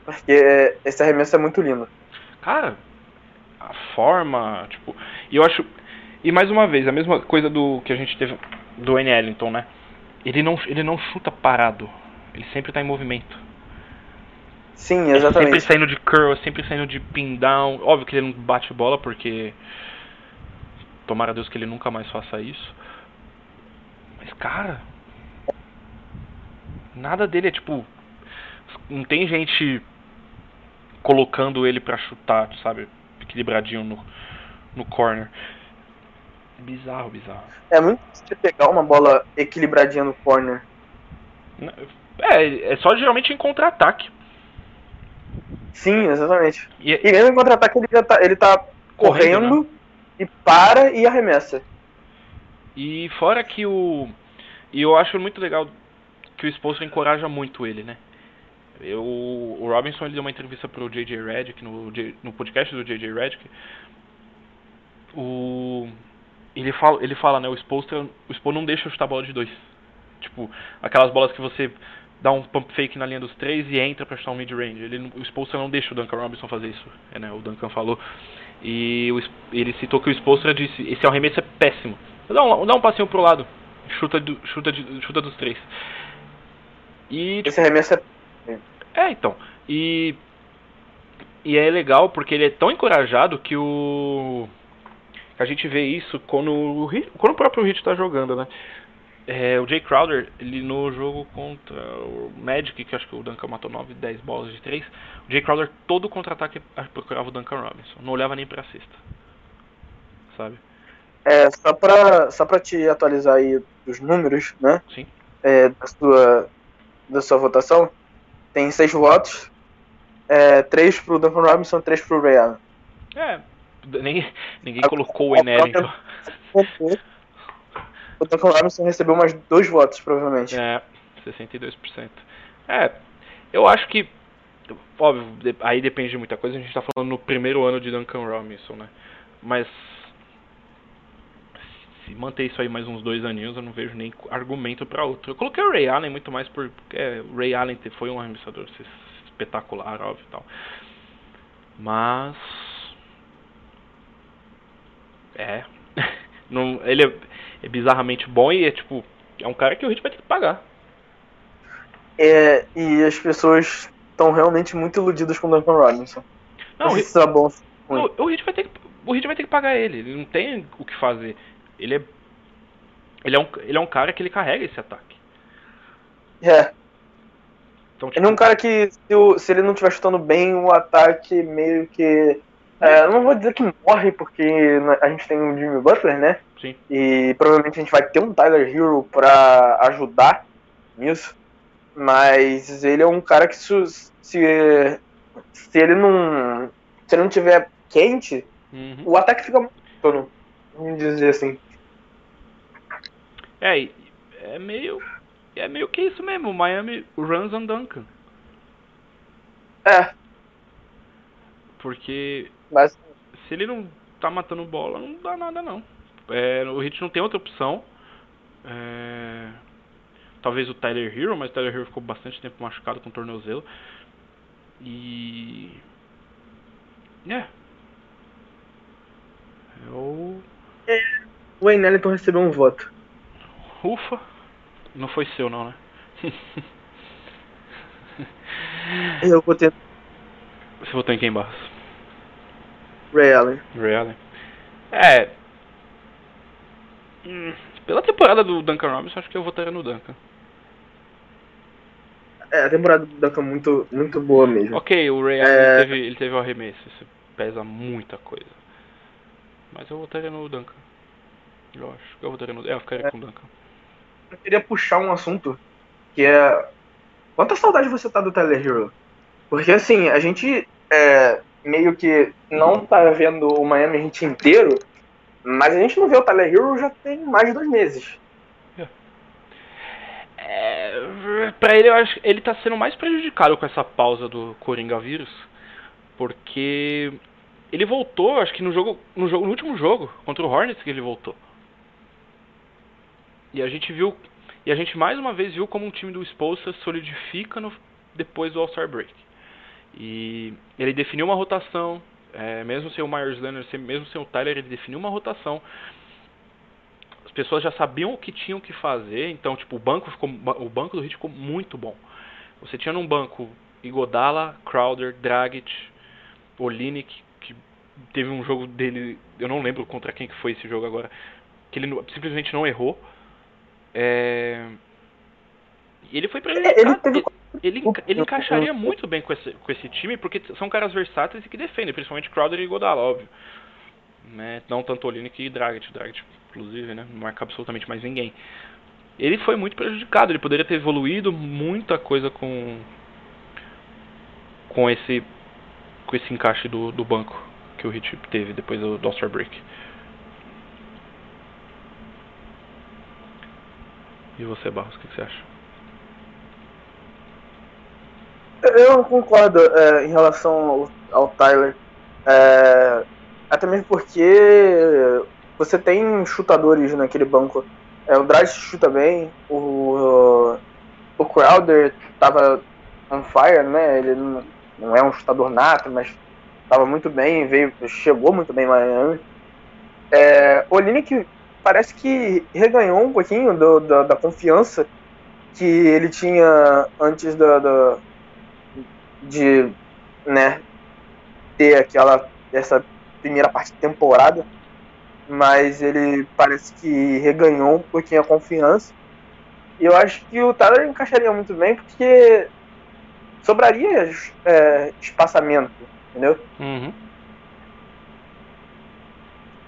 [0.07, 1.85] Porque esse arremesso é muito lindo.
[2.41, 2.77] Cara,
[3.59, 4.95] a forma, tipo.
[5.29, 5.65] E eu acho.
[6.23, 8.37] E mais uma vez, a mesma coisa do que a gente teve
[8.77, 9.09] do N.
[9.09, 9.67] Ellington, né?
[10.25, 11.89] Ele não, ele não chuta parado.
[12.33, 13.37] Ele sempre tá em movimento.
[14.75, 15.59] Sim, Sempre exatamente.
[15.61, 17.81] saindo de curl, sempre saindo de pin down.
[17.83, 19.53] Óbvio que ele não bate bola porque.
[21.05, 22.73] Tomara a Deus que ele nunca mais faça isso.
[24.19, 24.79] Mas, cara.
[26.95, 27.85] Nada dele é tipo.
[28.89, 29.81] Não tem gente
[31.03, 32.87] colocando ele pra chutar, sabe?
[33.21, 34.05] Equilibradinho no,
[34.75, 35.29] no corner.
[36.59, 37.43] É bizarro, bizarro.
[37.69, 40.61] É muito difícil você pegar uma bola equilibradinha no corner.
[42.19, 44.09] É, é só geralmente em contra-ataque.
[45.73, 46.67] Sim, exatamente.
[46.79, 48.57] E, E mesmo em contra-ataque ele, já tá, ele tá
[48.95, 49.47] Correndo, né?
[49.49, 49.69] correndo,
[50.19, 51.61] e para e arremessa.
[52.75, 54.09] E fora que o.
[54.73, 55.67] E eu acho muito legal
[56.37, 57.97] que o Spolstra encoraja muito ele, né?
[58.81, 61.91] Eu, o Robinson ele deu uma entrevista pro JJ Redick no,
[62.23, 63.43] no podcast do JJ Redick.
[65.15, 65.87] O
[66.55, 69.49] ele fala, ele fala, né, o Spolstra, o Spol não deixa chutar bola de dois.
[70.21, 70.49] Tipo,
[70.81, 71.71] aquelas bolas que você
[72.19, 74.81] dá um pump fake na linha dos três e entra pra chutar um mid range.
[74.81, 77.31] Ele o Spolstra não deixa o Duncan Robinson fazer isso, é, né?
[77.31, 77.99] O Duncan falou.
[78.63, 81.97] E o, ele citou que o Spolstra disse: "Esse arremesso é péssimo.
[82.27, 83.45] Dá um, dá um passinho pro lado.
[83.99, 85.57] Chuta do, chuta de, chuta dos três."
[87.11, 88.01] E Esse arremesso é.
[88.97, 89.35] É, então.
[89.69, 90.15] E
[91.45, 94.49] e é legal porque ele é tão encorajado que o
[95.39, 98.47] a gente vê isso quando o, quando o próprio Hit tá jogando, né?
[99.27, 103.47] É, o Jay Crowder, ele no jogo contra o Magic, que acho que o Duncan
[103.47, 104.83] matou 9, 10 bolas de 3,
[105.27, 106.61] o Jay Crowder todo contra-ataque
[106.93, 108.95] procurava o Duncan Robinson, não olhava nem pra cesta.
[110.37, 110.57] Sabe?
[111.25, 114.81] É, só pra, só pra te atualizar aí os números, né?
[114.95, 115.05] Sim.
[115.43, 116.49] É, da, sua,
[117.09, 117.89] da sua votação,
[118.57, 119.51] tem seis votos.
[120.27, 122.57] É, três pro Duncan Robinson, três pro Ray Allen.
[123.15, 123.39] É,
[124.01, 124.27] nem,
[124.63, 125.93] ninguém A- colocou o então.
[128.19, 130.57] O Duncan Robinson recebeu mais dois votos, provavelmente.
[130.59, 130.81] É,
[131.23, 132.09] 62%.
[132.67, 132.91] É,
[133.53, 134.09] eu acho que.
[134.97, 136.57] Óbvio, aí depende de muita coisa.
[136.57, 138.89] A gente tá falando no primeiro ano de Duncan Robinson, né?
[139.41, 139.67] Mas.
[142.07, 145.31] Se manter isso aí mais uns dois aninhos, eu não vejo nem argumento pra outro.
[145.31, 146.71] Eu coloquei o Ray Allen muito mais por.
[146.93, 148.65] É, o Ray Allen foi um arremessador
[149.25, 150.45] espetacular, óbvio e tal.
[151.77, 152.35] Mas.
[155.35, 155.63] É.
[156.49, 157.13] Não, ele é,
[157.63, 159.03] é bizarramente bom e é tipo.
[159.39, 160.63] É um cara que o Hit vai ter que pagar.
[162.17, 166.23] É, e as pessoas estão realmente muito iludidas com o Duncan Robinson.
[166.79, 166.93] Não, Não
[168.17, 168.69] o Hit- vai ter que.
[169.05, 169.99] O Hit vai ter que pagar ele.
[169.99, 171.35] Ele não tem o que fazer.
[171.79, 172.01] Ele é.
[173.23, 175.17] Ele é um, ele é um cara que ele carrega esse ataque.
[176.41, 176.71] É,
[177.95, 180.53] Então, tipo, ele é um cara que, se, o- se ele não estiver chutando bem,
[180.55, 182.39] o ataque meio que.
[182.79, 184.43] É, não vou dizer que morre, porque
[185.01, 186.39] a gente tem o Jimmy Butler, né?
[186.61, 186.75] Sim.
[186.89, 190.45] E provavelmente a gente vai ter um Tyler Hero pra ajudar
[190.95, 191.35] nisso.
[191.95, 193.73] Mas ele é um cara que se,
[194.21, 194.99] se,
[195.53, 196.69] se ele não.
[197.07, 198.97] Se ele não tiver quente, Uhum.
[199.05, 200.29] o ataque fica muito
[200.75, 201.57] Vamos dizer assim.
[203.61, 203.89] É,
[204.41, 205.01] é meio.
[205.55, 206.53] É meio que isso mesmo.
[206.53, 208.05] Miami runs on Duncan.
[209.85, 210.13] É,
[211.79, 212.97] Porque mas
[213.47, 213.87] se ele não
[214.19, 215.83] tá matando bola, não dá nada não.
[216.29, 217.83] É, o Hit não tem outra opção.
[218.65, 219.49] É,
[220.41, 223.63] talvez o Tyler Hero, mas o Tyler Hero ficou bastante tempo machucado com o tornozelo.
[224.81, 225.71] E.
[227.29, 227.45] É.
[229.87, 230.41] Eu.
[231.59, 232.91] o Wayne Ellington recebeu um voto.
[233.83, 234.19] Ufa!
[234.95, 235.73] Não foi seu não, né?
[239.21, 239.71] Eu vou ter
[240.79, 241.55] Você votou em quem, Barros?
[243.13, 243.59] Ray Allen.
[243.75, 244.15] Ray Allen.
[244.91, 245.29] É.
[247.25, 247.53] Hum,
[247.85, 250.15] pela temporada do Duncan Robinson, acho que eu votaria no Duncan.
[252.51, 254.77] É, a temporada do Duncan é muito, muito boa mesmo.
[254.77, 255.75] Ok, o Ray Allen É.
[255.81, 258.45] ele teve, ele teve o arremesso, isso pesa muita coisa.
[259.73, 260.73] Mas eu votaria no Duncan.
[261.75, 262.67] Eu acho que eu votaria no.
[262.67, 263.43] É, eu ficaria com o Duncan.
[264.31, 265.59] Eu queria puxar um assunto
[266.13, 266.65] que é.
[267.35, 268.93] Quanta saudade você tá do Tyler Hero?
[269.49, 274.77] Porque assim, a gente é, meio que não tá vendo o Miami Heat inteiro,
[275.43, 278.17] mas a gente não vê o Tyler Hero já tem mais de dois meses.
[280.39, 284.97] É, pra ele, eu acho ele tá sendo mais prejudicado com essa pausa do Coringa
[284.99, 285.29] vírus.
[286.17, 287.11] Porque
[287.71, 290.89] ele voltou, acho que no jogo, no jogo, no último jogo contra o Hornets que
[290.89, 291.35] ele voltou.
[293.53, 294.15] E a gente viu
[294.67, 297.71] e a gente mais uma vez viu como um time do Spolstra solidifica no,
[298.15, 299.13] depois do All-Star Break.
[299.97, 302.01] E ele definiu uma rotação,
[302.33, 305.61] é, mesmo sem o Myers Leonard, mesmo sem o Tyler, ele definiu uma rotação.
[307.25, 310.69] As pessoas já sabiam o que tinham que fazer, então tipo o banco ficou, o
[310.69, 311.95] banco do Heat ficou muito bom.
[312.59, 313.49] Você tinha num banco
[313.81, 315.71] Igodala, Crowder, Dragic,
[316.59, 317.55] Olinick, que
[318.13, 321.09] teve um jogo dele, eu não lembro contra quem que foi esse jogo agora,
[321.71, 322.99] que ele simplesmente não errou.
[323.93, 324.67] É...
[326.11, 326.79] Ele foi prejudicado.
[326.79, 327.23] Ele, teve...
[327.63, 331.45] ele, ele, ele, encaixaria muito bem com esse, com esse time, porque são caras versáteis
[331.45, 333.27] e que defendem, principalmente Crowder e Godala, óbvio.
[334.33, 334.61] Né?
[334.69, 335.91] Não tanto Olinick e Dragic.
[335.91, 337.05] Dragic, inclusive, né?
[337.09, 338.33] não marca absolutamente mais ninguém.
[339.19, 342.79] Ele foi muito prejudicado, ele poderia ter evoluído muita coisa com
[344.69, 345.23] com esse
[346.05, 347.35] com esse encaixe do, do banco
[347.77, 349.51] que o Heat teve depois do, do All-Star Break.
[354.39, 355.43] E você, Barros, o que, você acha?
[358.77, 361.75] Eu concordo é, em relação ao, ao Tyler.
[362.25, 363.03] É,
[363.49, 365.21] até mesmo porque
[365.57, 367.65] você tem chutadores naquele banco.
[368.05, 370.55] É, o Dredd chuta bem, o,
[371.17, 372.61] o Crowder tava
[373.09, 373.99] on fire, né?
[373.99, 374.43] Ele não,
[374.77, 376.15] não é um chutador nato, mas
[376.69, 379.19] tava muito bem, veio, chegou muito bem em Miami.
[380.11, 381.25] É, o Linick
[381.67, 384.87] parece que reganhou um pouquinho do, da, da, confiança
[385.53, 387.97] que ele tinha antes da, da,
[389.23, 389.69] de
[390.25, 390.61] né,
[391.57, 392.81] ter aquela essa
[393.21, 394.45] primeira parte de temporada,
[395.27, 398.93] mas ele parece que reganhou um pouquinho a confiança.
[399.77, 402.47] E eu acho que o Tyler encaixaria muito bem porque
[403.43, 404.09] sobraria
[404.45, 405.69] é, espaçamento,
[406.11, 406.39] entendeu?
[406.61, 407.06] Uhum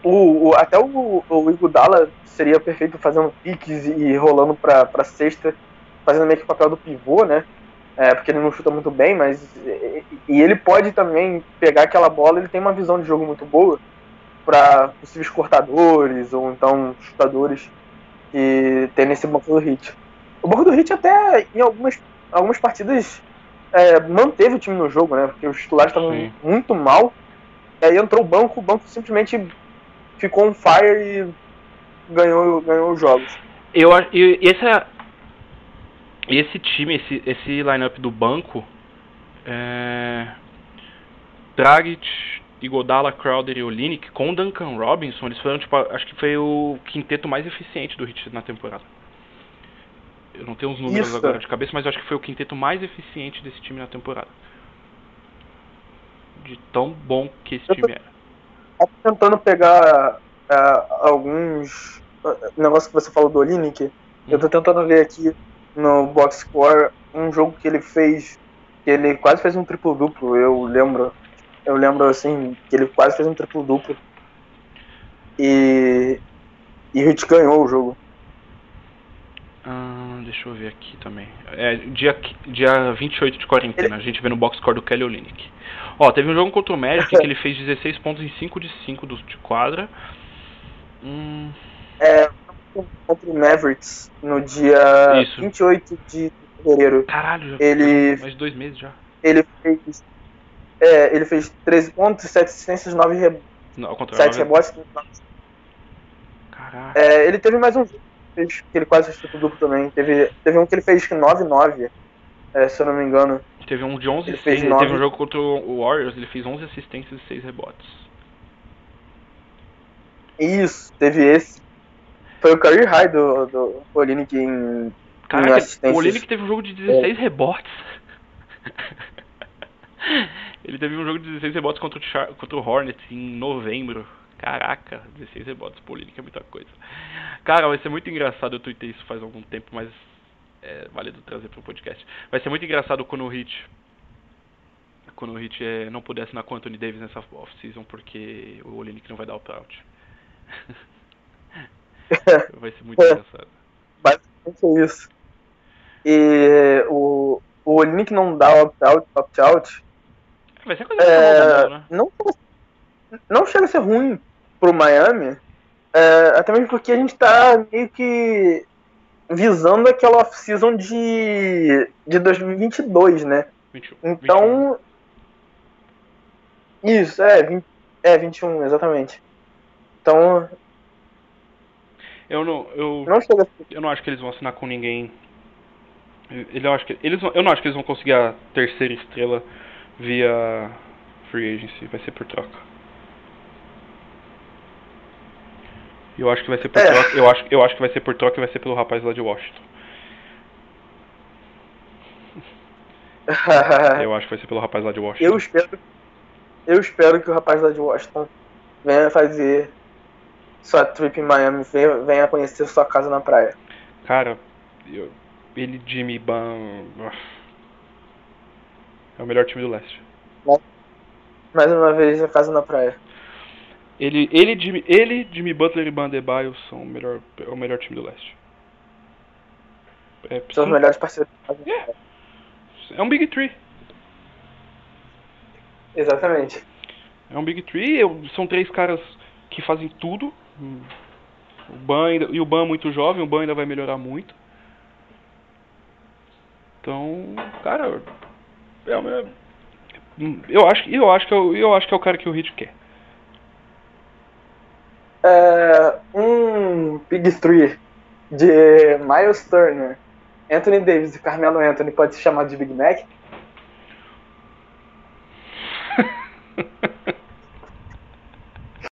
[0.03, 5.53] o, o, até o, o Igudala seria perfeito fazendo piques e rolando pra, pra sexta,
[6.05, 7.43] fazendo meio que o papel do pivô, né?
[7.97, 9.45] É, porque ele não chuta muito bem, mas.
[10.27, 13.77] E, ele pode também pegar aquela bola, ele tem uma visão de jogo muito boa
[14.45, 17.69] para possíveis cortadores ou então chutadores
[18.31, 19.93] que tem nesse banco do Hit.
[20.41, 21.99] O banco do Hit até em algumas,
[22.31, 23.21] algumas partidas
[23.73, 25.27] é, manteve o time no jogo, né?
[25.27, 27.13] Porque os titulares estavam muito mal.
[27.81, 29.45] E aí entrou o banco, o banco simplesmente
[30.19, 33.37] ficou on fire e ganhou, ganhou os jogos.
[33.73, 34.09] Eu acho.
[34.13, 34.85] Esse, é,
[36.27, 38.63] esse time, esse, esse lineup do banco.
[39.45, 40.27] É,
[41.55, 42.07] Dragic,
[42.61, 47.27] Igodala, Crowder e Olinick com Duncan Robinson, eles foram tipo, acho que foi o quinteto
[47.27, 48.83] mais eficiente do Heat na temporada.
[50.33, 51.17] Eu não tenho os números Isso.
[51.17, 53.87] agora de cabeça, mas eu acho que foi o quinteto mais eficiente desse time na
[53.87, 54.27] temporada.
[56.45, 58.08] De tão bom que esse time era
[59.03, 60.17] tentando pegar
[60.49, 62.01] uh, alguns
[62.57, 63.91] negócios que você falou do Olinick.
[64.27, 65.35] Eu tô tentando ver aqui
[65.75, 68.37] no box score um jogo que ele fez,
[68.83, 70.35] que ele quase fez um triplo duplo.
[70.35, 71.13] Eu lembro,
[71.65, 73.95] eu lembro assim que ele quase fez um triplo duplo
[75.37, 76.19] e
[76.93, 77.97] e Hit ganhou o jogo.
[79.71, 81.27] Ah, deixa eu ver aqui também.
[81.51, 83.95] É, dia, dia 28 de quarentena, ele...
[83.95, 85.47] a gente vê no box score do Kelly Olinick.
[85.99, 88.71] Ó, teve um jogo contra o Magic que ele fez 16 pontos em 5 de
[88.87, 89.87] 5 do, de quadra.
[91.03, 91.51] Hum...
[91.99, 92.31] É,
[93.05, 95.39] contra o Mavericks no dia Isso.
[95.39, 96.31] 28 de
[96.63, 97.03] fevereiro.
[97.03, 98.91] Caralho, já ele mais dois meses já.
[99.21, 100.03] Ele fez
[100.81, 103.45] é, ele fez 13 pontos, 7 assistências, 9 rebotes.
[103.77, 104.33] Não, ao contrário.
[104.33, 104.73] 7 rebotes.
[106.49, 106.99] Caraca.
[106.99, 108.08] É, ele teve mais um jogo
[108.47, 109.89] que ele quase fez tudo duplo também.
[109.89, 111.89] Teve, teve um que ele fez 9-9,
[112.53, 113.41] é, se eu não me engano.
[113.67, 116.63] Teve um de 11 ele fez Teve um jogo contra o Warriors, ele fez 11
[116.63, 117.87] assistências e 6 rebotes.
[120.39, 121.61] Isso, teve esse.
[122.41, 124.91] Foi o career high do, do Olinick em,
[125.27, 125.95] Caraca, em assistências.
[125.95, 127.21] o Olinick teve um jogo de 16 é.
[127.21, 127.71] rebotes.
[130.65, 134.07] ele teve um jogo de 16 rebotes contra o, contra o Hornets em novembro.
[134.39, 136.69] Caraca, 16 rebotes pro Olinick é muita coisa.
[137.43, 139.89] Cara, vai ser muito engraçado, eu tuitei isso faz algum tempo, mas
[140.61, 142.05] é válido trazer para o podcast.
[142.31, 143.67] Vai ser muito engraçado quando o Hit
[145.15, 148.75] quando o Hit é, não puder assinar com o Anthony Davis nessa off-season porque o
[148.75, 149.83] Olinick não vai dar opt-out.
[152.57, 153.47] vai ser muito engraçado.
[154.01, 155.09] Basicamente é isso.
[156.05, 159.83] E o, o Olinick não dá opt-out, opt-out.
[160.65, 161.83] Vai ser coisa é, né?
[161.89, 162.09] não,
[163.29, 164.17] não chega a ser ruim
[164.59, 165.37] pro Miami,
[165.93, 168.65] é, até mesmo porque a gente tá meio que
[169.29, 173.45] visando aquela off-season de, de 2022, né?
[173.73, 174.79] 21, então.
[176.83, 177.01] 21.
[177.01, 177.63] Isso, é, 20,
[178.03, 179.21] é, 21, exatamente.
[180.01, 180.49] Então.
[182.29, 185.11] Eu não, eu, Não chega eu não acho que eles vão assinar com ninguém.
[186.29, 189.43] Ele, eu, acho que, eles, eu não acho que eles vão conseguir a terceira estrela
[189.99, 190.69] via
[191.31, 191.87] free agency.
[191.87, 192.68] Vai ser por troca.
[196.19, 196.85] Eu acho que vai ser por É.
[196.91, 197.17] troca.
[197.17, 199.13] Eu acho, eu acho que vai ser por troca e vai ser pelo rapaz lá
[199.13, 199.61] de Washington.
[204.01, 205.31] Eu acho que vai ser pelo rapaz lá de Washington.
[205.31, 205.79] eu espero.
[206.65, 208.27] Eu espero que o rapaz lá de Washington
[208.83, 209.69] venha fazer
[210.63, 211.63] sua trip em Miami,
[212.05, 213.55] venha, conhecer sua casa na praia.
[214.05, 214.37] Cara,
[214.91, 215.11] eu-
[215.55, 216.83] ele, Jimmy Ban.
[219.17, 220.01] É o melhor time do leste.
[221.53, 222.95] Mais uma vez, a casa na praia.
[223.99, 227.95] Ele, ele, Jimmy, ele, Jimmy Butler e Bandebaio são o melhor, é o melhor time
[227.95, 228.35] do leste.
[230.29, 231.31] É, São os melhores parceiros.
[231.47, 231.89] na praia.
[232.91, 233.51] é um Big Three.
[235.95, 236.63] Exatamente.
[237.29, 237.97] É um Big Three.
[237.97, 238.99] eu- são três caras
[239.49, 240.33] que fazem tudo.
[241.69, 244.33] O Ban ainda, e o Ban é muito jovem, o Ban ainda vai melhorar muito.
[246.81, 248.01] Então, cara,
[248.87, 248.97] é,
[250.17, 252.17] hum, eu acho, que- eu acho que é o- eu acho que é o cara
[252.17, 252.73] que o Heat quer.
[255.23, 257.77] É, um Big Three
[258.31, 259.97] de Miles Turner,
[260.49, 262.99] Anthony Davis e Carmelo Anthony pode ser chamado de Big Mac?